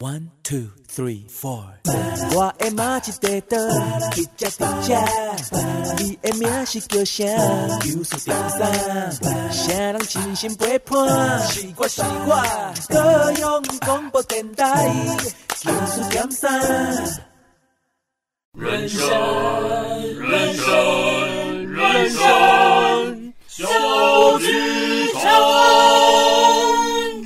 [0.00, 1.62] One two three four，
[2.34, 3.58] 我的马一块倒，
[4.16, 4.48] 一只一
[4.82, 4.96] 只，
[6.02, 7.26] 你的名是叫啥？
[7.84, 9.12] 有数点三，
[9.52, 11.46] 啥人真心陪伴？
[11.46, 12.42] 是我是我，
[12.88, 14.90] 高雄广播电台，
[15.66, 16.58] 有数点三。
[18.58, 19.06] 人生
[20.18, 25.89] 人生人生小剧场。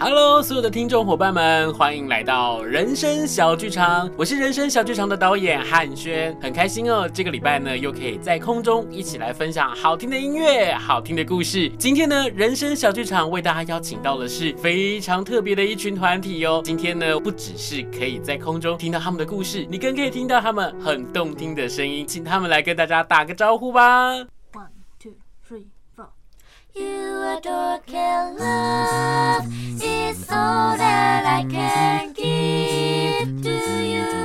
[0.00, 4.08] Hello，所有的听众伙伴们，欢迎来到人生小剧场。
[4.16, 7.08] 我是人生小剧场的导演汉轩，很开心哦。
[7.12, 11.68] 这个礼拜呢，又可以在空中一起来分享好听的音乐、好听的故事。
[11.76, 16.62] 今天呢，人生小剧场为大家邀请到的是非常特别的一群团体哦。
[16.64, 24.12] 今天呢，不只是可以在空中听到他们的故事，你更可以听到他们很动听的声音，请他们来跟大家打个招呼吧。
[26.78, 29.44] You adore can love
[29.82, 34.17] is all that I can give to you.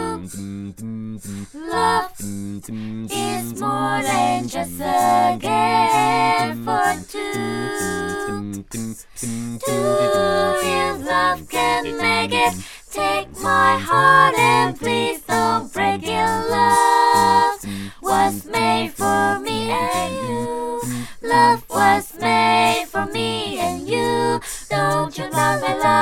[1.53, 8.63] Love is more than just a game for two.
[8.69, 9.59] Two
[10.63, 12.53] if love can make it.
[12.91, 16.49] Take my heart and please don't break it.
[16.49, 17.59] Love
[18.01, 20.81] was made for me and you.
[21.21, 24.39] Love was made for me and you.
[24.69, 25.92] Don't you know my love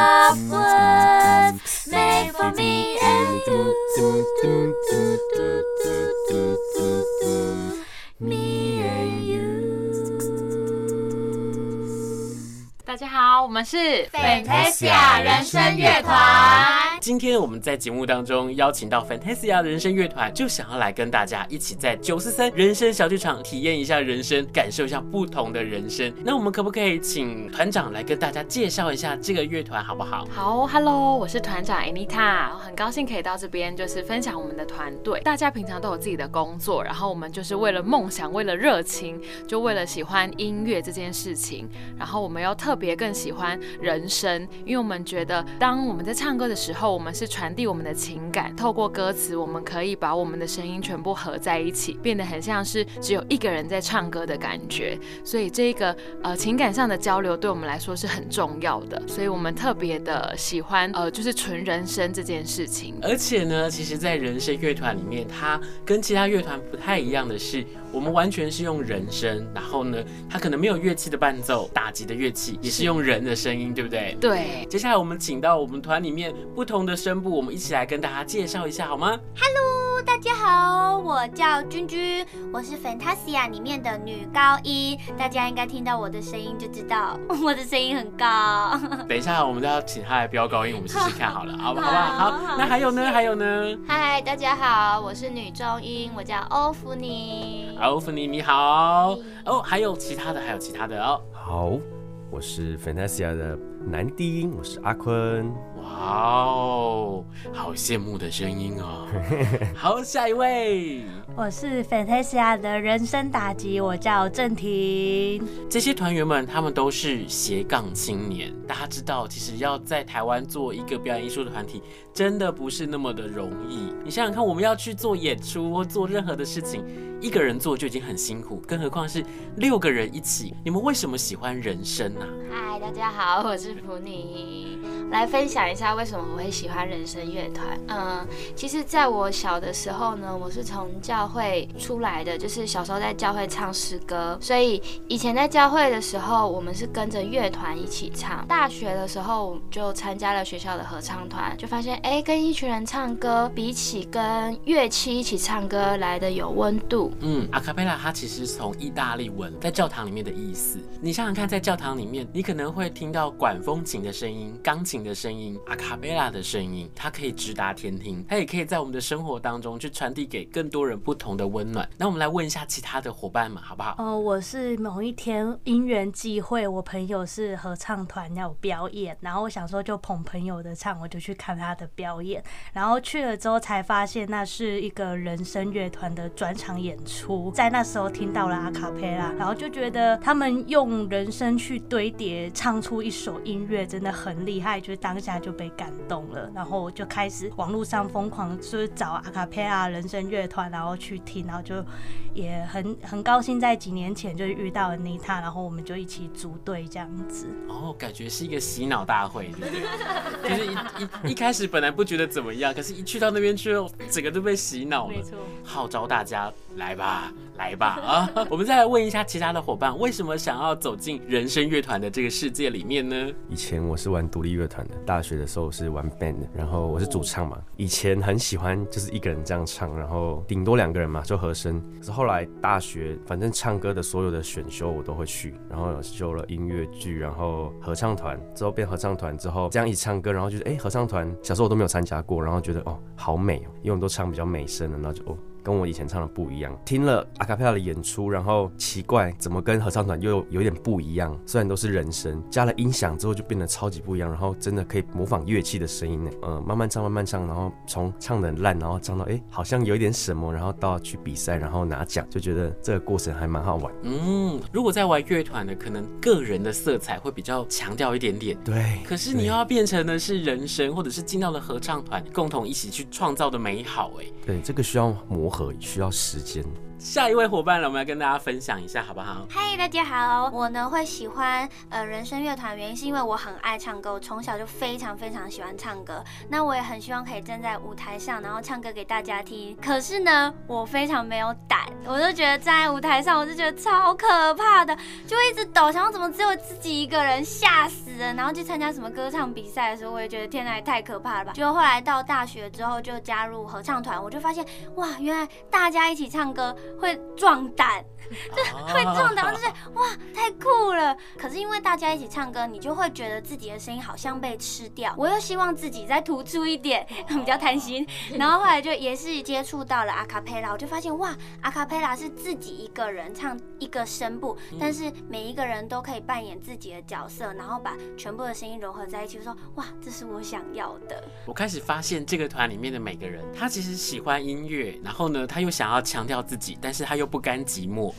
[13.51, 13.77] 我们是
[14.13, 16.90] Fantasia 人声乐团。
[17.01, 26.13] 今天我们在节目当中邀请到 Fantasia 人生乐团，就想要来跟大家一起在九四三人生小剧场体验一下人生，感受一下不同的人生。
[26.23, 30.27] 那我们可不可以请团长来跟大家介绍一下这个乐团，好不好？
[30.29, 35.19] 好，Hello，我是团长 Anita，很高兴可以到这边，就是分享我们的团队。
[35.21, 41.67] 大家平常都有自己的工作，然后我们就是为了梦想，为了热情，就为了喜欢音乐这件事情，
[41.97, 54.97] 然后我们又特别更喜欢人生，因为我们觉得当我们在唱歌的时候，我们是传递我们的情感，透过歌词，我们可以把我们的声音全部合在一起，变得很像是只有一个人在唱歌的感觉。
[55.23, 62.95] 所以这个呃情感上的交流对我们来说是很重要的，所以我们特别的喜欢呃就是纯人声这件事情。
[63.01, 74.15] 而且呢，其实，在人声乐团里面，它跟其他乐团不太一样的是，我们完全是用人声，然后呢，它可能没有乐器的伴奏，打击的乐器也是用人的声音，对不对？
[74.19, 74.65] 对。
[74.69, 88.79] 接下来我们请到我们团里面不同的声部，我们一起来跟大家介绍一下，好吗？Hello，大家好，我叫君君，我是 Fantasia 里面的女高音，大家应该听到我的声音就知道 我的声音很高。
[89.07, 91.91] 等一下，我们都要请她来飙高音，我们试试看好了， 好不好？
[91.91, 93.11] 好，好，那还有呢？
[93.11, 93.77] 还有呢？
[93.87, 97.77] 嗨，大家好，我是女中音，我叫欧芙妮。
[97.79, 99.15] 欧芙妮，你好。
[99.45, 101.21] 哦，还有其他的，还有其他的哦。
[101.31, 101.73] 好，
[102.31, 105.51] 我是 Fantasia 的男低音，我是阿坤。
[106.01, 107.23] 哇哦，
[107.53, 109.07] 好羡慕的声音哦。
[109.77, 111.03] 好，下一位。
[111.35, 115.45] 我是 Fantasia 的人生打击，我叫郑婷。
[115.69, 118.51] 这些团员们，他们都是斜杠青年。
[118.67, 123.93] 大家知道，其实要在台湾做一个表演艺术的团体，真的不是那么的容易。
[124.03, 126.83] 你想想看，我们要去做演出或做任何的事情，
[127.21, 129.23] 一个人做就已经很辛苦，更何况是
[129.57, 130.55] 六个人一起。
[130.65, 132.25] 你们为什么喜欢人生呢？
[132.51, 134.79] 嗨，大家好，我是普妮，
[135.11, 137.79] 来分享一下为什么我会喜欢人声乐团。
[137.87, 148.45] 嗯，其实在我小的时候呢，我是从教会出来的，就是小时候在教会唱诗歌，所以以前在教会的时候，我们是跟着乐团一起唱。
[148.47, 157.11] 大学的时候就参加了学校的合唱团，就发现哎、跟一群人唱歌，比起跟乐器一起唱歌来的有温度。
[157.19, 160.79] 嗯，阿卡贝拉它其实从意大利文在教堂里面的意思。
[160.99, 171.89] 你想想看，在教堂里面，你可能会听到管风琴的声音、钢琴的声音、卡贝拉的声音，它可以直达天听，它也可以在我们的生活当中去传递给更多人不同的温暖。
[171.97, 173.95] 那我们来问一下其他的伙伴们，好不好？
[173.97, 182.43] 哦，我是某一天因缘际会，我朋友是合唱团要表演，然后我想说就捧朋友的唱，我就去看他的表演，
[182.73, 201.83] 然后去了之后才发现那是一个人声乐团的专场演出，在那时候听到了阿卡贝拉，然后就觉得他们用人声去堆叠唱出一首音乐真的很厉害，就是当下就被感动了，然后我就开始网络上疯狂就是找阿卡贝拉人声乐团，然后去听，然后就
[202.33, 207.47] 也很很高兴在几年前就遇到了妮塔，然后我们就一起组队这样子。
[207.67, 210.49] 哦，感觉是一个洗脑大会，对不对？
[210.49, 210.75] 就是一
[211.27, 215.13] 一一开始本来不觉得怎么样，可是一去到那边去后，整个都被洗脑了。
[215.13, 218.29] 没错，号召大家来吧，来吧啊！
[218.49, 223.31] 我们再来问一下其他的伙伴，为什么想要走进人声乐团的这个世界里面呢？
[223.49, 227.59] 以前我是玩独立乐团的，大学的时候是玩 band 的，然后我是主唱嘛。
[227.77, 231.79] 以前很喜欢就是一个人这样唱，然后顶多两个人嘛，就和声。
[231.99, 245.37] 可是后来大学，反正唱歌的所有的选修我都会去，然后有修了音乐剧，然后合唱团之后变合唱团之后，这样一唱歌，然后就是哎、合唱团小时候我都没有参加过，然后觉得哦好美哦，因为我们都唱比较美声的，那就哦。
[245.63, 251.37] 跟我以前唱的不一样，听了阿卡贝拉的演出，然后奇怪怎么跟合唱团又有点不一样。
[251.45, 256.31] 虽然都是人声，加了音响之后就变得超级不一样，然后真的可以模仿乐器的声音呢。
[256.41, 263.93] 呃，慢慢唱，慢慢唱，然后从唱的很烂，然后唱到哎、欸，好像有一点什么，然后到去比赛，然后拿奖，就觉得这个过程还蛮好玩。
[264.03, 268.57] 嗯，如果在玩乐团的，可能个人的色彩会比较强调一点点。
[268.63, 268.99] 对。
[269.05, 274.11] 可是你又要变成的是人声，或者是进到了合唱团，共同一起去创造的美好。
[274.19, 276.63] 哎，对，这个需要磨合，需要时间。
[277.01, 279.43] 下一位伙伴了，我们来跟大家分享一下，好不好？
[279.49, 286.23] 嗨，大家好，我呢会喜欢呃人声乐团，原因是因为我很爱唱歌，我从小就非常非常喜欢唱歌。
[286.47, 289.75] 那我也很希望可以站在舞台上，然后唱歌给大家听。
[289.81, 298.35] 可是呢，我非常没有胆，我就觉得站在舞台上，我就觉得超可怕的，就一直抖，想说怎么只有自己一个人，吓死人。
[298.35, 301.53] 然后去参加什么歌唱比赛的时候，我也觉得天哪，也太可怕了吧。
[301.53, 304.63] 就后来到大学之后，就加入合唱团，我就发现
[304.97, 306.75] 哇，原来大家一起唱歌。
[306.99, 308.03] 会壮胆，
[308.87, 311.15] 就会壮胆，就是哇，太酷了。
[311.37, 315.13] 可是因为大家一起唱歌，你就会觉得自己的声音好像被吃掉。
[315.17, 318.05] 我又希望自己再突出一点， 比较贪心。
[318.37, 329.37] 然后后来就也是接触到了阿卡贝拉，我就发现哇，阿卡贝拉是自己一个人唱一个声部，但是每一个人都可以扮演自己的角色，然后把全部的声音融合在一起。
[329.37, 331.23] 我说哇，这是我想要的。
[331.45, 338.13] 我开始发现这个团里面的每个人，他其实喜欢音乐，然后呢，他又想要强调自己，但是他又不甘寂寞。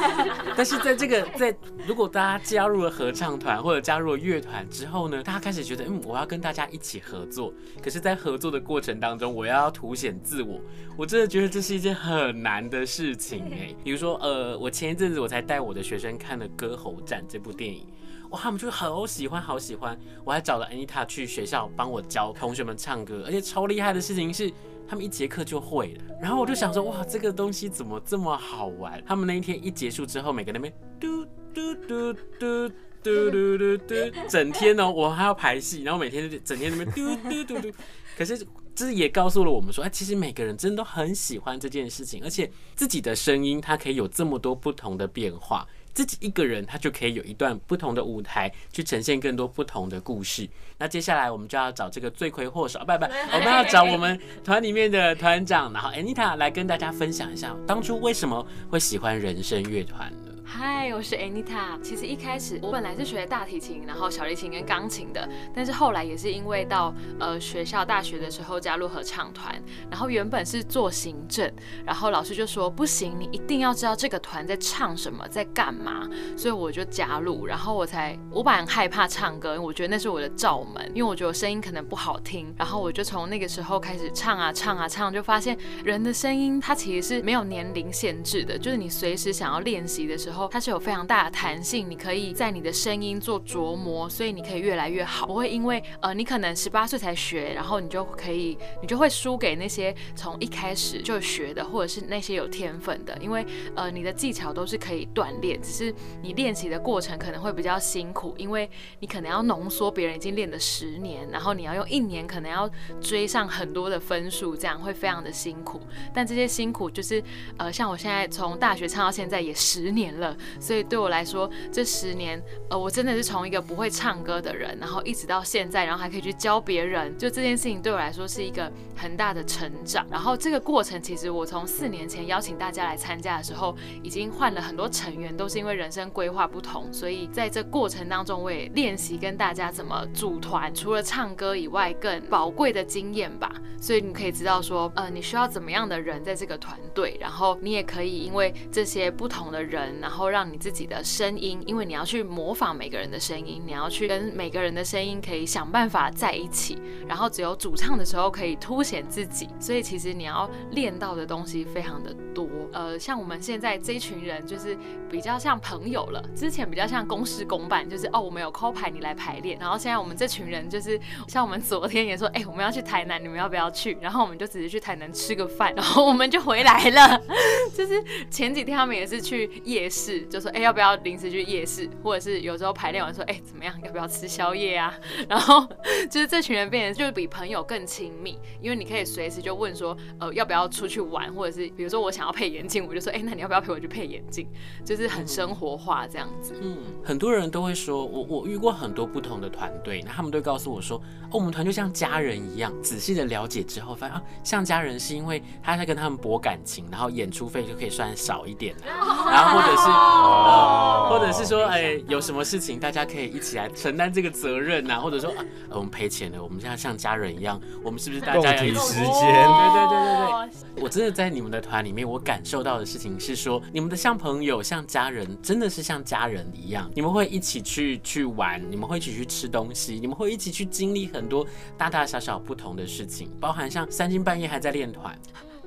[0.56, 1.54] 但是在这个在
[1.86, 7.52] 如果大家加入了合唱团或者加入了乐团之后呢，大家开始觉得嗯，我要跟大家一起合作。
[7.82, 10.60] 可是，在合作的过程当中，我要凸显自我，
[10.96, 13.74] 我真的觉得这是一件很难的事情哎。
[13.84, 17.86] 比如说呃，我前一阵子我才带我的学生看了《歌喉战》这部电影，
[18.30, 19.98] 哇，他们就好喜欢好喜欢。
[20.24, 24.50] 我还找了 Anita 去学校帮我教同学们唱歌，而且超厉害的事情是。
[24.88, 26.04] 他们一节课就会了。
[26.20, 29.02] 然后我就想说哇这个东西怎么这么好玩？
[29.06, 32.68] 他们那一天一结束之后每个那边嘟嘟嘟嘟
[33.02, 37.76] 嘟嘟嘟嘟整天呢我还要排戏然后每天就整天那边嘟嘟嘟嘟。
[38.16, 45.66] 可是这也告诉了我们说哎其实每个人真的都很喜欢这件事情而且自己的声音它可以有这么多不同的变化。
[45.96, 50.46] 自己一个人，他就可以有一段不同的舞台，去呈现更多不同的故事。
[50.76, 60.25] 那接下来我们就要找这个罪魁祸首，不不， 我们要找我们团里面的团长，然后 Anita 来跟大家分享一下，当初为什么会喜欢人生乐团呢？
[60.58, 61.78] 嗨，我是 Anita。
[61.82, 69.54] 其实一开始我本来是学大提琴，然后小提琴跟钢琴的，但是后来也是因为到呃学校大学的时候加入合唱团，
[69.90, 71.52] 然后原本是做行政，
[71.84, 76.08] 然后老师就说不行，你一定要知道这个团在唱什么，在干嘛，
[76.38, 90.45] 所以我就加入，然后我才我本来害怕唱歌，因为我觉得那是我的罩门，因为我觉得我声音可能不好听，然后我就从那个时候开始唱啊唱啊唱，就发现人的声音它其实是没有年龄限制的，就是你随时想要练习的时候。
[90.48, 95.26] 它是有非常大的弹性，你可以在你的声音做琢磨，所以你可以越来越好。
[95.26, 103.16] 不会因为呃你可能十八岁才学，然后你就可以你就会输给那些从一开始就学的，或者是那些有天分的。
[103.20, 108.68] 因为呃你的技巧都是可以锻炼，只是你练习的过程可能会比较辛苦，因为
[109.00, 115.80] 你可能要浓缩别人已经练了十年，然后你要用一年可能要追上很多的分数，这样会非常的辛苦。
[116.12, 117.22] 但这些辛苦就是
[117.56, 120.35] 呃像我现在从大学唱到现在也十年了。
[120.60, 130.06] 所以对我来说，这十年，呃，我真的是从一个不会唱歌的人，然后一直到现在，然后还可以去教别人，就这件事情对我来说是一个很大的成长。
[130.10, 143.52] 然后这个过程，其实我从四年前邀请大家来参加的时候，已经换了很多成员，都是因为人生规划不同，所以在这过程当中，我也练习跟大家怎么组团，除了唱歌以外，更宝贵的经验吧。
[143.78, 159.48] 所以你可以知道说，呃，你需要怎么样的人在这个团队，然后你也可以因为这些不同的人，然后让你自己的声音，因为你要去模仿每个人的声音，你要去跟每个人的声音可以想办法在一起，然后只有主唱的时候可以凸显自己。
[159.58, 162.48] 所以其实你要练到的东西非常的多。
[162.72, 164.76] 呃，像我们现在这一群人，就是
[165.10, 169.58] 比较像朋友了，之前比较像公事公办，就是哦，我们有 call 牌，你来排练。
[169.58, 173.96] 然后现在我们这群人就是像我们昨天也说，哎，我们要去台南，你们要不要去？
[174.00, 177.20] 然后我们就只是去台南吃个饭，然后我们就回来了。
[177.74, 181.88] 就是前几天他们也是去夜市，就说哎，要不要临时去夜市？
[182.02, 183.74] 或者是有时候排练完说，哎，怎么样？
[183.84, 184.94] 要不要吃宵夜啊？
[185.28, 185.66] 然后
[186.10, 191.32] 就是这群人变得就是比朋友更亲密，因为你可以随时就问说，呃，要不要出去玩？
[191.34, 194.48] 或者是比如说我想要配眼镜，我就说，哎，那你要不要陪我去配眼镜？
[194.84, 196.54] 就是很生活化这样子。
[196.62, 200.98] 嗯，很多人都会说，我我遇过很多不同的团队，那他们都会告诉我说，
[201.30, 202.72] 哦，我们团就像家人一样。
[202.82, 219.04] 仔细的了解之后，发现啊，像家人是因为他在跟他们博感情，然后演出费就可以算少一点， 然后或者是，呃，或者是说，哎，有什么事情大家可以一起来承担这个责任呐，或者说，啊，我们赔钱了，我们现在像家人一样，我们是不是大家要一起时间？
[219.04, 231.46] 对对对对对，我真的在你们的团里面，我感受到的事情是说，你们的像朋友、像家人，真的是像家人一样，你们会一起去去玩，你们会一起去吃东西，你们会一起去经历很多
[231.76, 235.18] 大大小小不同的事情，包含像三更半夜还在练团。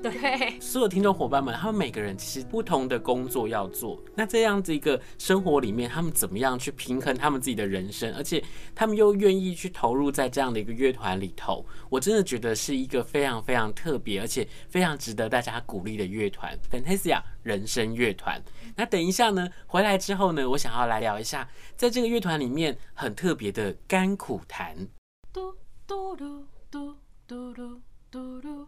[0.02, 4.02] 对，所有听众伙伴们，他们每个人其实不同的工作要做。
[4.16, 8.14] 那这样子一个生活里面，他们怎么样去平衡他们自己的人生？
[8.16, 8.42] 而且
[8.74, 18.42] 他们又愿意去投入在这样的一个乐团里头，我真的觉得是一个非常非常特别，而且非常值得大家鼓励的乐团 ——Fantasia 人生乐团。
[18.78, 24.88] 那等一下呢，回来之后呢，我想要来聊一下，在这个乐团里面很特别的甘苦谈。
[25.34, 25.54] 嘟
[25.86, 26.96] 嘟嘟嘟
[27.28, 28.68] 嘟嘟嘟嘟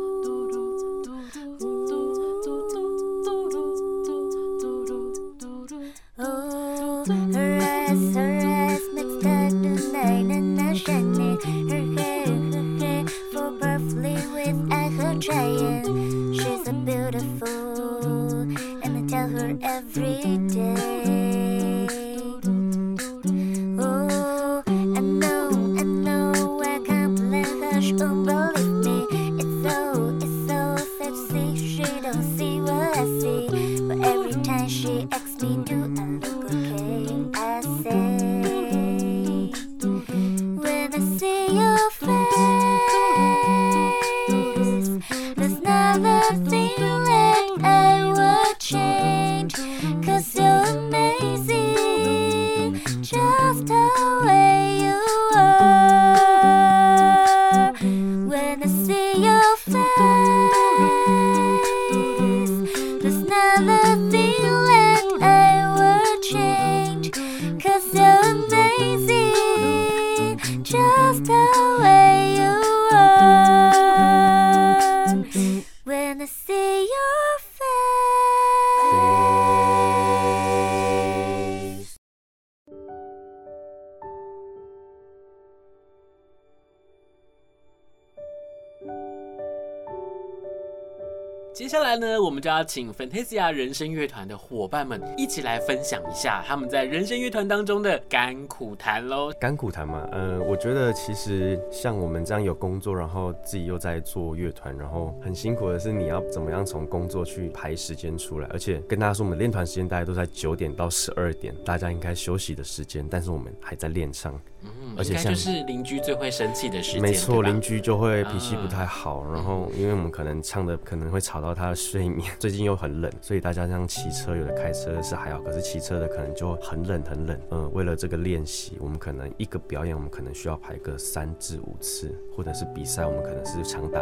[92.63, 99.31] 请 Fantasia 人声乐团的伙伴们一起来分享一下他们在人声乐团当中的甘苦谈喽。
[99.39, 114.39] 甘苦谈嘛，呃，我觉得其实像我们这样有工作，然后自己又在做乐团，然后很辛苦的是你要怎么样从工作去排时间出来，而且跟大家说，我们练团时间大概都在九点到十二点，大家应该休息的时间，但是我们还在练唱。
[114.63, 117.01] 嗯，而且就是邻居最会生气的时间。
[117.01, 127.39] 没错，邻居就会脾气不太好，然后因为我们可能唱的可能会吵到他的睡眠， 最近又很冷，所以大家这样骑车，有的开车的是还好，可是骑车的可能就很冷很冷。
[127.51, 134.01] 嗯，为了这个练习，我们可能一个表演，我们可能需要排个三至五次，或者是比赛，我们可能是长达。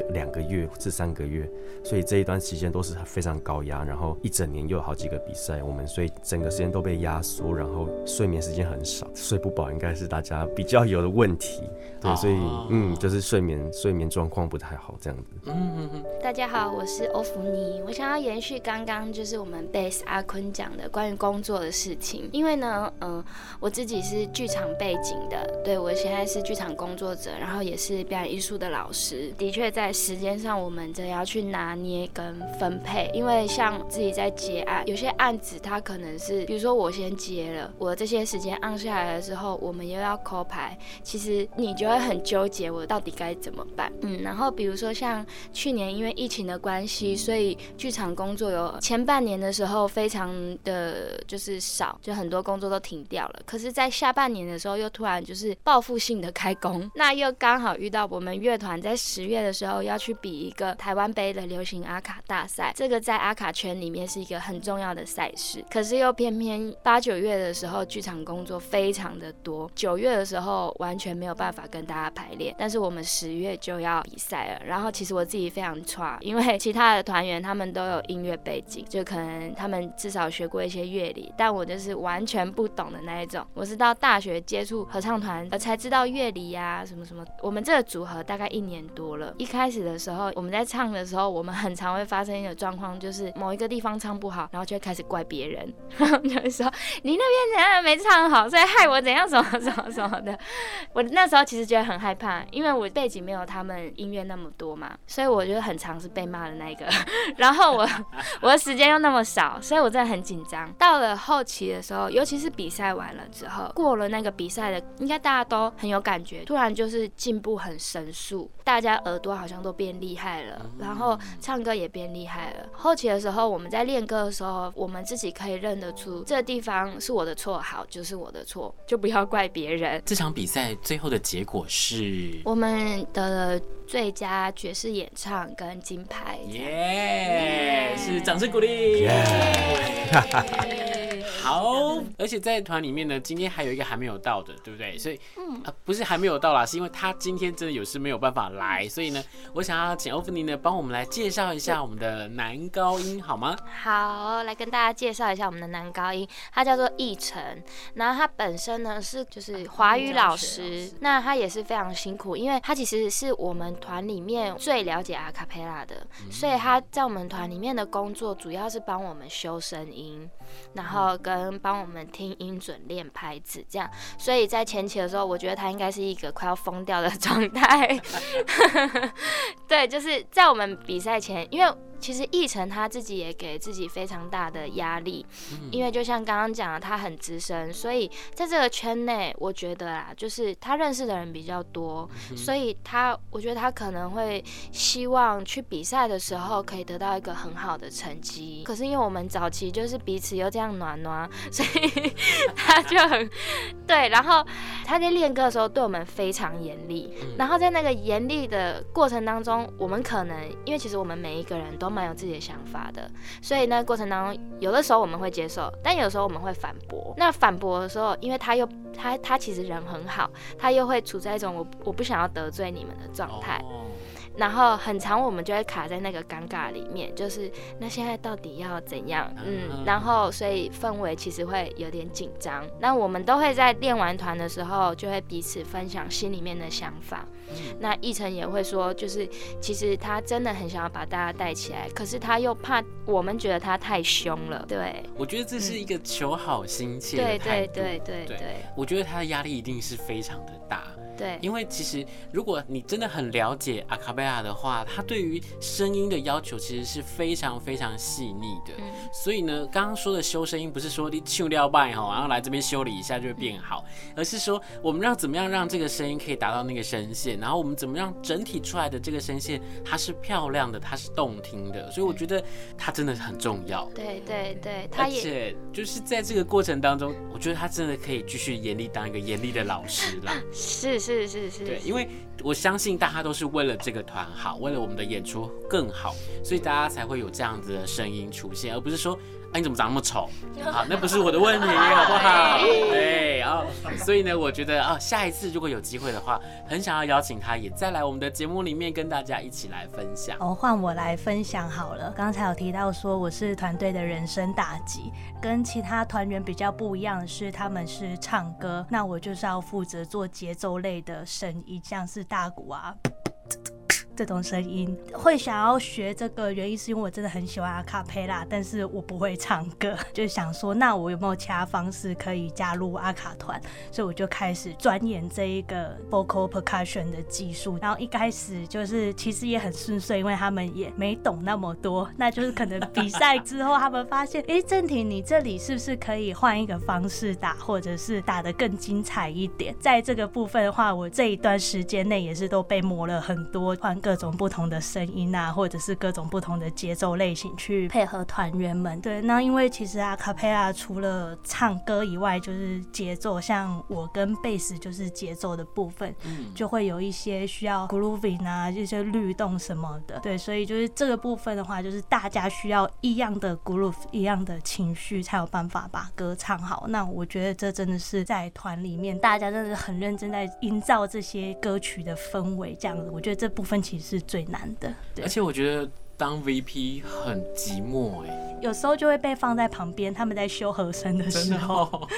[0.00, 1.48] 个两个月至三个月，
[1.84, 11.62] 所以这一段时间都是非常高压，然后一整年又有好几个比赛，我们所以整个时间都被压缩，然后睡眠时间很少，睡不饱应该是大家比较有的问题。
[12.00, 12.34] 对，所以
[12.70, 15.24] 嗯，就是睡眠睡眠状况不太好这样子。
[15.44, 16.04] 嗯嗯嗯。
[16.22, 23.24] 大家好，我是欧芙妮，我想要延续刚刚就是我们 base 阿坤讲的关于工作的事情，因为呢，嗯、呃，
[23.60, 29.30] 我自己是剧场背景的，对，我现在是剧场工作者，然后也是表演艺术的老师。
[29.36, 43.92] 的确，在时间上，我们这要去拿捏跟分配，因为像自己在接案，有些案子它可能是，比如说我先接了，我这些时间按下来的时候，我们又要扣牌，其实你就会很纠结，我到底该怎么办？
[44.02, 50.32] 嗯，然后比如说像去年因为疫情的关系，所以剧场工作有前半年的时候非常
[50.64, 53.40] 的就是少，就很多工作都停掉了。
[53.44, 65.64] 可是，在下半年的时候，又突然就是报复性的开工，那又刚好遇到我们乐团在十月的时候要去比一个台湾杯的流行阿卡大赛，这个在阿卡圈里面是一个很重要的赛事。
[65.70, 74.62] 可是又偏偏八九月的时候，剧场工作非常的多，九月的时候完全没有办法跟大家排练，但是我们十月就要比赛了。
[74.66, 83.46] 然后其实我自己非常差，因为其他的团员他们都有音乐背景，就可能他们至少学过一些乐理，但我就是完全不懂的那一种。
[83.54, 87.24] 我是到大学接触合唱团，而才知道乐理呀、啊、什么什么。
[87.42, 96.64] 我们这个组合大概一年多了，一开开始的时候我们在唱的时候，我们很常会发生一个状况，就是某一个地方唱不好，然后就会开始怪别人，然 后就会说
[97.02, 100.38] 你那边怎样没唱好，所以害我怎样什么什么什么的。
[100.94, 106.86] 我那时候其实觉得很害怕，因为我背景没有他们音乐那么多嘛，所以我觉得很常是被骂的那个。
[107.36, 107.86] 然后我
[108.40, 110.72] 我的时间又那么少，所以我真的很紧张。
[110.78, 122.66] 到了后期的时候，尤其是比赛完了之后，过了那个比赛的，应该大家都很有感觉，突然就是进步很神速，大家耳朵好像都变厉害了，然后唱歌也变厉害了。
[122.72, 130.02] 后期的时候，我们在练歌的时候，我们自己可以认得出这个地方是我的错，好，就是我的错，就不要怪别人。
[130.04, 136.38] 这场比赛最后的结果是，我们得了最佳爵士演唱跟金牌。
[136.48, 139.06] 耶、yeah, yeah.，是掌声鼓励。
[139.06, 140.10] Yeah.
[141.42, 144.98] 好，而且在团里面呢，今天还有一个还没有到的，对不对？
[144.98, 149.22] 所以，嗯，呃，不是还没有到啦，是因为他今天真的有事没有办法来，所以呢，
[149.54, 153.56] 我想要请欧芙妮呢帮我们来介绍一下我们的男高音，好吗？
[153.82, 157.62] 好，来跟大家介绍一下我们的男高音，他叫做易晨，
[157.94, 170.28] 然后他本身呢是就是华语老师，那他也是非常辛苦，因为他其实是我们团里面最了解阿卡贝拉的，所以他在我们团里面的工作主要是帮我们修声音，
[170.74, 173.88] 然后跟帮我们听音准、练拍子，这样。
[174.18, 178.00] 所以在前期的时候，我觉得他应该是一个快要疯掉的状态。
[179.68, 181.72] 对，就是在我们比赛前，因为。
[182.00, 185.24] 其实奕晨他自己也给自己非常大的压力，
[185.70, 198.62] 因为就像刚刚讲的，他很资深，所以在这个圈内，我觉得啦，就是他认识的人比较多，所以他我觉得他可能会希望去比赛的时候可以得到一个很好的成绩。
[198.64, 202.14] 可是因为我们早期就是彼此又这样暖暖， 所以
[202.56, 203.28] 他就很
[203.86, 204.08] 对。
[204.08, 204.42] 然后
[204.86, 211.89] 他在练歌的时候对我们非常严厉，然后在那个严厉的过程当中，我们可能因为其实我们每一个人都。
[211.90, 213.10] 蛮有自己的想法的，
[213.42, 217.12] 所以那过程当中，有的时候我们会接受，但有的时候我们会反驳。
[217.16, 223.62] 那反驳的时候，因为他又他他其实人很好，他又会处在一种我我不想要得罪你们的状态。
[224.36, 229.30] 然后很长我们就会卡在那个尴尬里面，就是那现在到底要怎样？
[229.44, 232.64] 嗯，然后所以氛围其实会有点紧张。
[232.78, 237.26] 那我们都会在练完团的时候，就会彼此分享心里面的想法。
[237.78, 239.28] 那奕晨也会说，就是
[239.60, 244.64] 其实他真的很想要把大家带起来，可是他又怕我们觉得他太凶了。
[244.68, 247.74] 对，我觉得这是一个求好心切的态度。
[247.74, 250.84] 对对对对对，对，我觉得他的压力一定是非常的大。
[251.20, 258.72] 对，因为其实如果你真的很了解阿卡贝拉的话，他对于声音的要求其实是非常非常细腻的。
[258.78, 263.84] 嗯、所以呢，刚刚说的修声音不是说你去掉麦哈，然后来这边修理一下就会变好，
[264.16, 271.90] 而是说我们让怎么样让这个声音可以达到那个声线，然后我们怎么样整体出来的这个声线它是漂亮的，它是动听的。
[271.90, 272.42] 所以我觉得
[272.78, 273.84] 它真的很重要。
[273.94, 280.32] 对对对，而且就是在这个过程当中，我觉得他真的可以继续严厉当一个严厉的老师了。
[280.50, 281.09] 是是。
[281.10, 282.08] 是是是，对，因为
[282.42, 289.18] 我相信大家都是为了这个团好，为了我们的演出更好，所以大家才会有这样子的声音出现，而不是说，
[289.52, 290.28] 哎，你怎么长那么丑？
[290.64, 292.58] 好，那不是我的问题，好不好？
[292.90, 293.64] 对啊。
[293.98, 300.36] 所以呢，我觉得啊，下一次如果有机会的话，很想要邀请他也再来我们的节目里面跟大家一起来分享。
[300.40, 302.12] 哦，换我来分享好了。
[302.16, 312.96] 刚才有提到说我是团队的人生打击，跟其他团员比较不一样的是，他们是唱歌，那我就是要负责做节奏类的声音，像是大鼓啊。
[314.16, 323.60] 这种声音会想要学这个原因是因为我真的很喜欢阿卡贝拉，但是我不会唱歌， 就想说那我有没有其他方式可以加入阿卡团？
[323.92, 327.78] 所以我就开始钻研这一个 vocal percussion 的技术。
[327.80, 332.10] 然后一开始就是其实也很顺遂，因为他们也没懂那么多。
[332.16, 339.74] 那就是可能比赛之后，他们发现，哎，正廷你这里是不是可以换一个方式打，或者是打得更精彩一点？
[339.78, 343.99] 在这个部分的话，我这一段时间内也是都被磨了很多，换。
[344.00, 349.00] 各种不同的声音啊，或者是各种不同的节奏类型去配合团员们。
[349.00, 360.18] 对，那因为其实阿卡贝拉除了唱歌以外，就是节奏，像我跟贝斯就是节奏的部分，嗯，就会有一些需要 grooving 啊，一些律动什么的。
[360.20, 366.86] 对，所以就是这个部分的话，就是大家需要一样的 groove，一样的情绪，才有办法把歌唱好。
[366.88, 373.10] 那我觉得这真的是在团里面，大家真的是很认真在营造这些歌曲的氛围，这样子。
[373.12, 374.10] 我觉得这部分其实。
[374.10, 375.22] 是最难的，对。
[375.24, 381.82] 而且我觉得当 VP 很寂寞哎，有时候就会被放在旁边，他们在修和声的时候。
[381.84, 382.08] 哦、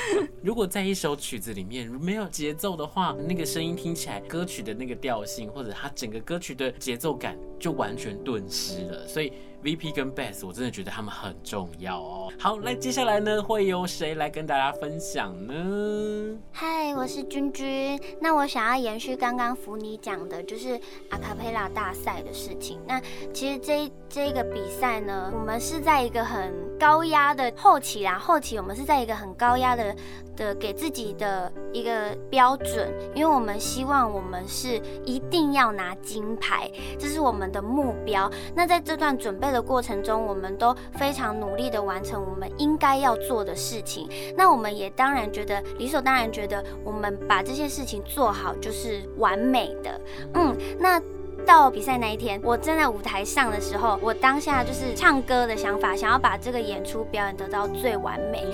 [0.43, 9.31] 如果在一首曲子里面没有节奏的话，那个声音听起来，歌曲的那个调性或者它整个歌曲的节奏感就完全顿失了，所以。
[9.63, 12.33] VP 跟 Bass，我真的觉得他们很重要哦。
[12.37, 16.37] 好，那，接下来呢，会由谁来跟大家分享呢？
[16.51, 18.01] 嗨，我是君君。
[18.21, 22.81] 那我想要延续刚刚福尼讲的，就是阿卡贝拉大赛的事情。
[22.89, 23.01] 那
[23.33, 29.95] 其实这这个比赛呢，我们是在一个很高压的后期啦，后期我们是在一个很高压的
[30.37, 38.31] 的给自己的一个标准，因为我们希望我们是一定要拿金牌，这是我们的目标。
[38.55, 44.09] 那在这段准备的过程中，我们都非常努力的完成我们应该要做的事情。
[44.37, 50.01] 那我们也当然觉得理所当然，觉得我们把这些事情做好就是完美的。
[50.35, 51.01] 嗯，那。
[51.47, 58.45] 到比赛那一天，我站在舞台上的时候，我当下就是唱歌的想法，想要把这个演出表演得到最完美，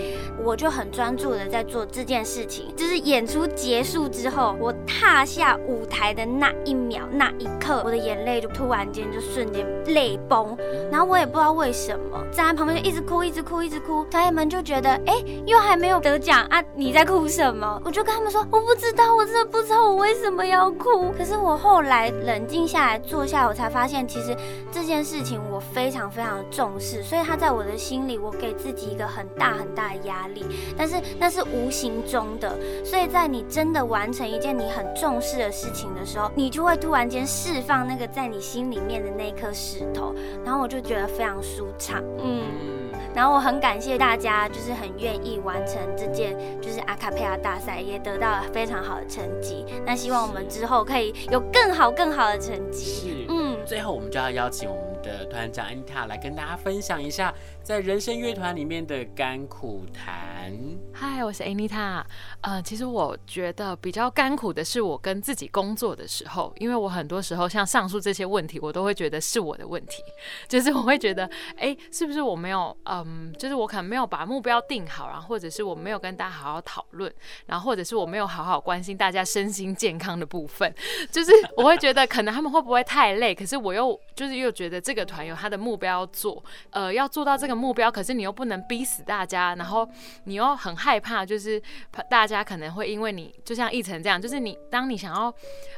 [0.44, 2.74] 我就很专注的在做这件事情。
[2.77, 10.57] 就是演出结束之后，我踏下舞台的那一秒、那一刻，我的眼泪就突然间就瞬间泪崩，
[10.90, 14.05] 然后我也不知道为什么，站在旁边就一直哭、一直哭、一直哭。
[14.05, 15.14] 团员们就觉得，哎、
[15.46, 17.81] 又还没有得奖啊，你在哭什么？
[17.85, 21.12] 我就跟他们说，我不知道，我真的不知道我为什么要哭。
[21.16, 22.78] 可是我后来冷静下。
[22.79, 24.37] 下来坐下，我才发现，其实
[24.71, 30.47] 这件事情我非常非常重视，所以他在我的心里，我给自己一个很大很大的压力。
[30.77, 40.14] 但是那是无形中的，所以在你真的完成一件你很重视的事情的时候，你就会突然间释放那个在你心里面的那颗石头，
[40.45, 42.78] 然后我就觉得非常舒畅，嗯。
[43.14, 49.64] 然后我很感谢大家，就是很愿意完成这件，就是阿卡佩拉大赛，也得到了非常好的成绩。
[49.85, 52.85] 那希望我们之后可以有更好更好的成绩。
[52.85, 53.57] 是，嗯。
[53.66, 57.35] 最后我们就要邀请我们的团长 Anita 来跟大家分享一下。
[57.68, 60.50] 在人生乐团里面的甘苦谈。
[60.94, 62.02] 嗨，我是 Anita。
[62.40, 70.02] 呃，其实我觉得比较甘苦的是我跟自己工作的时候，因为我很多时候像上述这些问题，我都会觉得是我的问题，
[70.48, 77.12] 就是我会觉得，哎，是不是我没有，嗯，就是我可能没有把目标定好，然后或者是我没有跟大家好好讨论，
[77.44, 80.74] 然后或者是我没有好好关心大家身心健康的部分，
[81.12, 87.58] 就是我会觉得可能他们会不会太累，可是我又就是又觉得这个团有他的目标要做，呃，要做到这个。
[87.59, 89.88] 目标，可是你又不能逼死大家，然后
[90.25, 91.61] 你又很害怕，就是
[92.09, 95.35] 大家可能会因为你，就像奕晨这样，就是你当你想要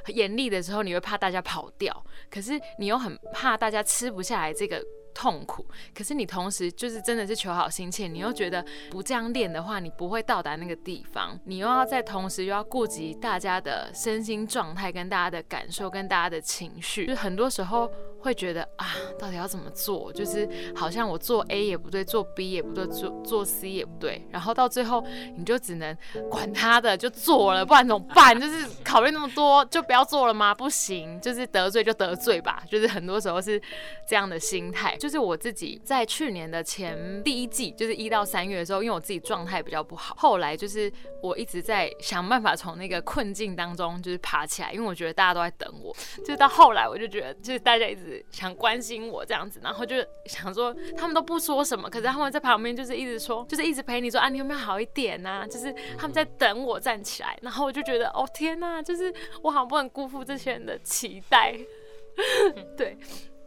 [0.09, 17.91] 严厉的时候，你会怕大家跑掉，可是你又很怕大家吃不下来这个痛苦，可是你同时就是真的是求好心切，你又觉得不这样练的话，你不会到达那个地方，你又要在同时又要顾及大家的身心状态，跟大家的感受，跟大家的情绪，就很多时候。
[18.23, 18.87] 会觉得啊，
[19.19, 20.13] 到底要怎么做？
[20.13, 20.47] 就是
[20.77, 25.03] 好像我做 A 也不对，做 B 也不对，做做 C 也不对，然后到最后
[25.39, 25.97] 你就只能
[26.31, 28.39] 管他的，就做了，不然怎么办？
[28.39, 30.55] 就是考虑那么多，就不要做了吗？
[30.55, 32.63] 不行，就是得罪就得罪吧。
[32.71, 33.59] 就是很多时候是
[34.07, 34.95] 这样的心态。
[35.01, 45.97] 就是我自己在去年的前第一季，就是一到三月的时候，因为我自己状态比较不好，后来就是我一直在想办法从那个困境当中就是爬起来，因为我觉得大家都在等我。
[46.25, 48.11] 就到后来我就觉得，就是大家一直。
[48.31, 55.47] 想关心我这样子，然后就想说他们都不说什么，可是他们在旁边就是一直说，就是一直陪你说啊，你有没有好一点啊？
[55.47, 61.59] 就是他们在等我站起来，然后我就觉得哦天呐，就是我好像不能辜负这些人的期待，
[62.77, 62.99] 对。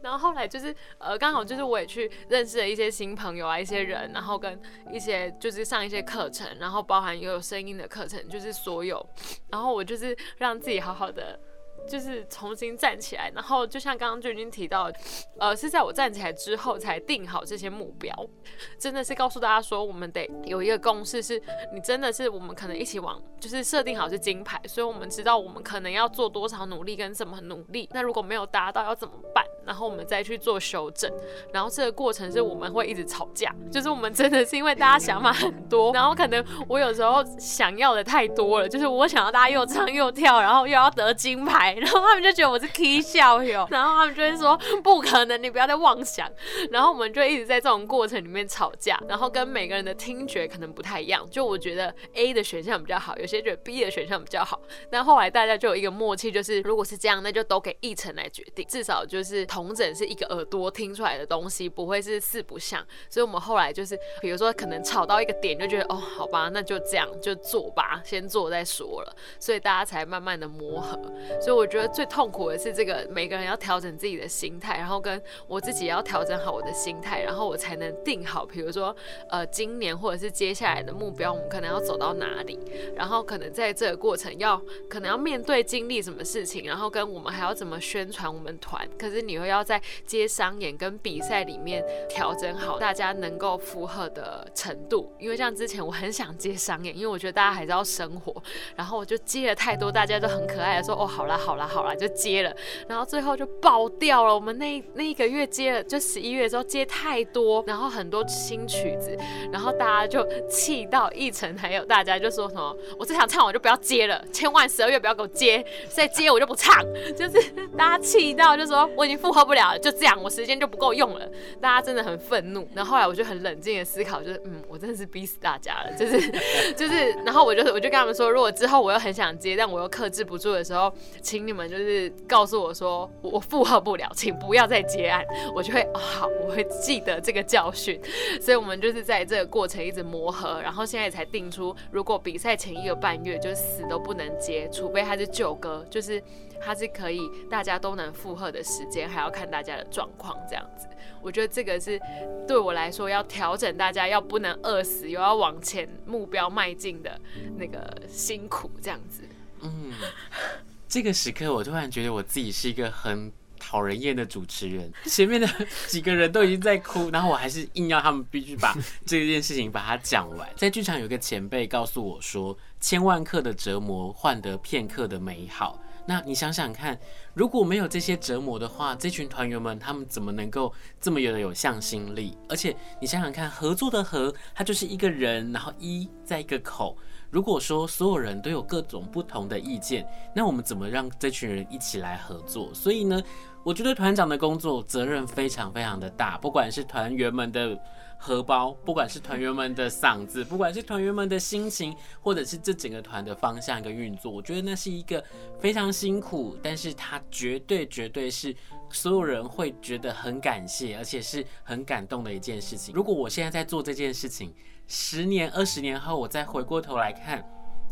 [0.04, 4.62] 然后后来就是呃，刚好就是我也去认识了一些新朋友啊，一些人，然后跟
[4.92, 9.04] 一些就是上一些课程，然后包含也有声音的课程，就是所有，
[9.50, 11.40] 然后我就是让自己好好的。
[11.88, 14.92] 就是重新站起来，然后就像刚刚就已经提到，
[15.40, 18.14] 呃，是在我站起来之后才定好这些目标，
[18.80, 21.42] 真的是告诉大家说，我们得有一个共识，是
[21.74, 29.44] 你真的是我们可能一起往，就是设定好是金牌，所以我们知道我们可能要做多少努力跟怎么努力，那如果没有达到要怎么办？
[29.66, 31.10] 然后我们再去做修正，
[31.54, 41.73] 然后这个过程是我们会一直吵架，就是我们真的是因为大家想法很多， 然后可能我有时候想要的太多了，就是我想要大家又唱又跳，然后又要得金牌。
[41.80, 46.30] 然后他们就觉得我是 K 笑哟，然后他们就会说不可能，你不要再妄想。
[46.72, 51.28] 然后我们就一直在这种过程里面吵架，然后跟每个人的听觉可能不太一样。
[51.30, 54.62] 就我觉得 A 的选项比较好，有些觉得 B 的选项比较好。
[54.90, 62.86] 但后来大家就有一个默契，就是如果是这样，那就都给一成来决定，至少就是统整是一个耳朵听出来的东西，不会是四不像。
[63.10, 69.16] 所以我们后来就是，比如说可能吵到一个点，就觉得哦，好吧，那就这样就做吧，先做再说了。
[69.40, 70.98] 所以大家才慢慢的磨合。
[71.42, 71.63] 所以我。
[71.64, 78.94] 我觉得最痛苦的是这个，每个人要调整自己的心态，然后跟我自己要调整好我的心态，然后我才能定好，比如说，
[79.30, 82.60] 呃，今年或者是接下来的目标，我们可能要走到哪里，
[82.98, 98.36] 然后可能在这个过程要可能要面对经历什么事情，然后跟我们还要怎么宣传我们团，可是你又要在接商演跟比赛里面调整好大家能够负荷的程度，因为像之前我很想接商演，因为我觉得大家还是要生活，
[98.76, 101.53] 然后我就接了太多，大家都很可爱的说，哦，好啦好。
[101.54, 102.52] 好了好了，就接了，
[102.88, 104.34] 然后最后就爆掉了。
[104.34, 109.16] 我们那那一个月接了，就十一月的时候接太多，然后很多新曲子，
[109.52, 116.84] 然后大家就气到一成，还有大家就说什么：“我这场唱我就不要接了，千万十二月不要给我接，再接我就不唱。
[117.16, 121.30] ”就是大家气到就说：“我已经负荷不了了，就这样，我时间就不够用了。”
[121.62, 122.68] 大家真的很愤怒。
[122.74, 126.20] 然后后来我就很冷静的思考，就是嗯，我真的是逼死大家了，就是
[126.74, 130.92] 就是，然后我就我就跟他们说，如果之后我又很想接，但我又克制不住的时候，
[131.34, 138.00] 请你们就是告诉我说我负荷不了，请不要再接案，我就会、好，我会记得这个教训。
[138.40, 146.22] 所以，我们就是在这个过程一直磨合，然后现在才定出，如果比赛前一个半月就是死都不能接，除非他是旧歌，就是
[146.62, 147.20] 他是可以
[147.50, 150.88] 大家都能负荷的时间，还要看大家的状况这样子。
[151.20, 152.00] 我觉得这个是
[152.48, 157.20] 对我来说要调整大家要不能饿死，又要往前目标迈进的
[157.58, 159.24] 那个辛苦这样子。
[159.64, 159.94] 嗯。
[160.94, 164.94] 这个时刻，我突然觉得我自己是一个很讨人厌的主持人。
[165.06, 165.50] 前面的
[165.90, 170.48] 几个人都已经在哭，然后我还是硬要他们必须把 这件事情把它讲完。
[170.56, 177.00] 在剧场有个前辈告诉我说：“千万刻的折磨换得片刻的美好。”那你想想看，
[177.34, 182.38] 如果没有这些折磨的话，这群团员们他们怎么能够这么有的有向心力？
[182.50, 186.98] 而且你想想看，合作的合，它就是一个人，然后一在一个口。
[187.30, 192.72] 如果说所有人都有各种不同的意见，那我们怎么让这群人一起来合作？
[192.74, 193.20] 所以呢，
[193.64, 197.76] 我觉得团长的工作责任非常非常的大，不管是团员们的
[198.26, 205.22] 荷包，不管是团员们的嗓子，不管是团员们的心情，或者是这整个团的方向跟运作，我觉得那是一个
[205.60, 208.56] 非常辛苦，但是它绝对绝对是
[208.90, 212.96] 所有人会觉得很感谢，而且是很感动的一件事情。
[212.96, 214.54] 如果我现在在做这件事情，
[214.88, 217.44] 十年、二十年后，我再回过头来看，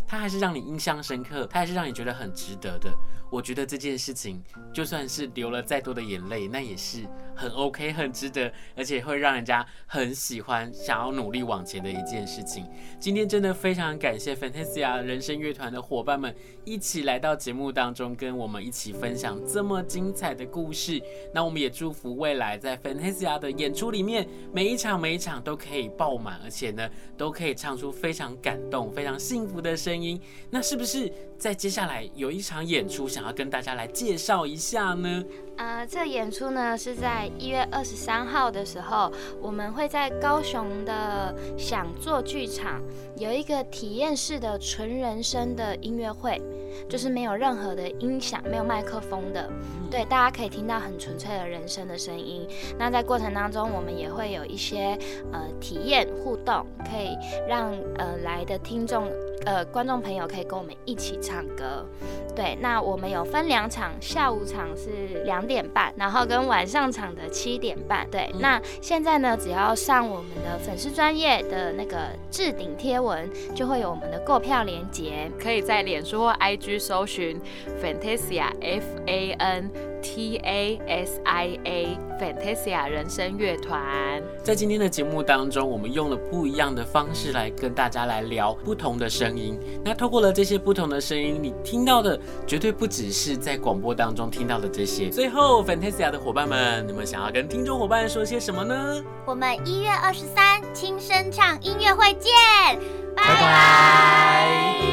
[0.08, 2.90] 它还是让你印象深刻，它还是让你觉得很值得的。
[3.32, 12.66] 我觉得这件事情，就算是流了再多的眼泪，那也是很 OK、很值得，而且会让人家很喜欢、想要努力往前的一件事情。
[13.00, 21.02] 今天真的非常感谢 Fantasia 人生乐团的伙伴们一起来到节目当中，跟我们一起分享这么精彩的故事。
[21.34, 30.20] 那我们也祝福未来在 Fantasia 的演出里面，每一场每一场都可以爆满，而且呢，都可以唱出非常感动、非常幸福的声音。
[30.50, 33.21] 那是不是在接下来有一场演出想？
[33.22, 35.24] 想要跟大家来介绍一下呢？
[35.58, 42.82] 呃，这演出呢是在一月二十三号的时候，我们会在高雄的想做剧场
[43.16, 46.42] 有一个体验式的纯人声的音乐会，
[46.90, 49.48] 就是没有任何的音响，没有麦克风的，
[49.92, 52.48] 对，大家可以听到很纯粹的人声的声音。
[52.80, 54.98] 那在过程当中，我们也会有一些
[55.32, 57.16] 呃体验互动，可以
[57.48, 59.08] 让呃来的听众
[59.46, 61.84] 呃观观众朋友可以跟我们一起唱歌。
[62.36, 68.08] 对，那我们有分两场，下午场是两点半，然后跟晚上场的七点半。
[68.12, 77.42] 对，嗯、那现在呢，只要上我们的粉丝专业的那个置顶贴文，就会有我们的购票链接，可以在脸书或 IG 搜寻
[77.82, 79.72] Fantasia F A N。
[80.04, 89.60] T A S I A Fantasia 人生乐团，在今天的节目当中，我们用了不一样的方式来跟大家来聊不同的声音。
[89.84, 95.10] 那透过了这些不同的声音，你听到的绝对不只是在广播当中听到的这些。
[95.10, 99.04] 最后，Fantasia 的伙伴们，你们想要跟听众伙伴说些什么呢？
[99.26, 102.32] 我们一月二十三轻声唱音乐会见，
[103.16, 104.91] 拜拜。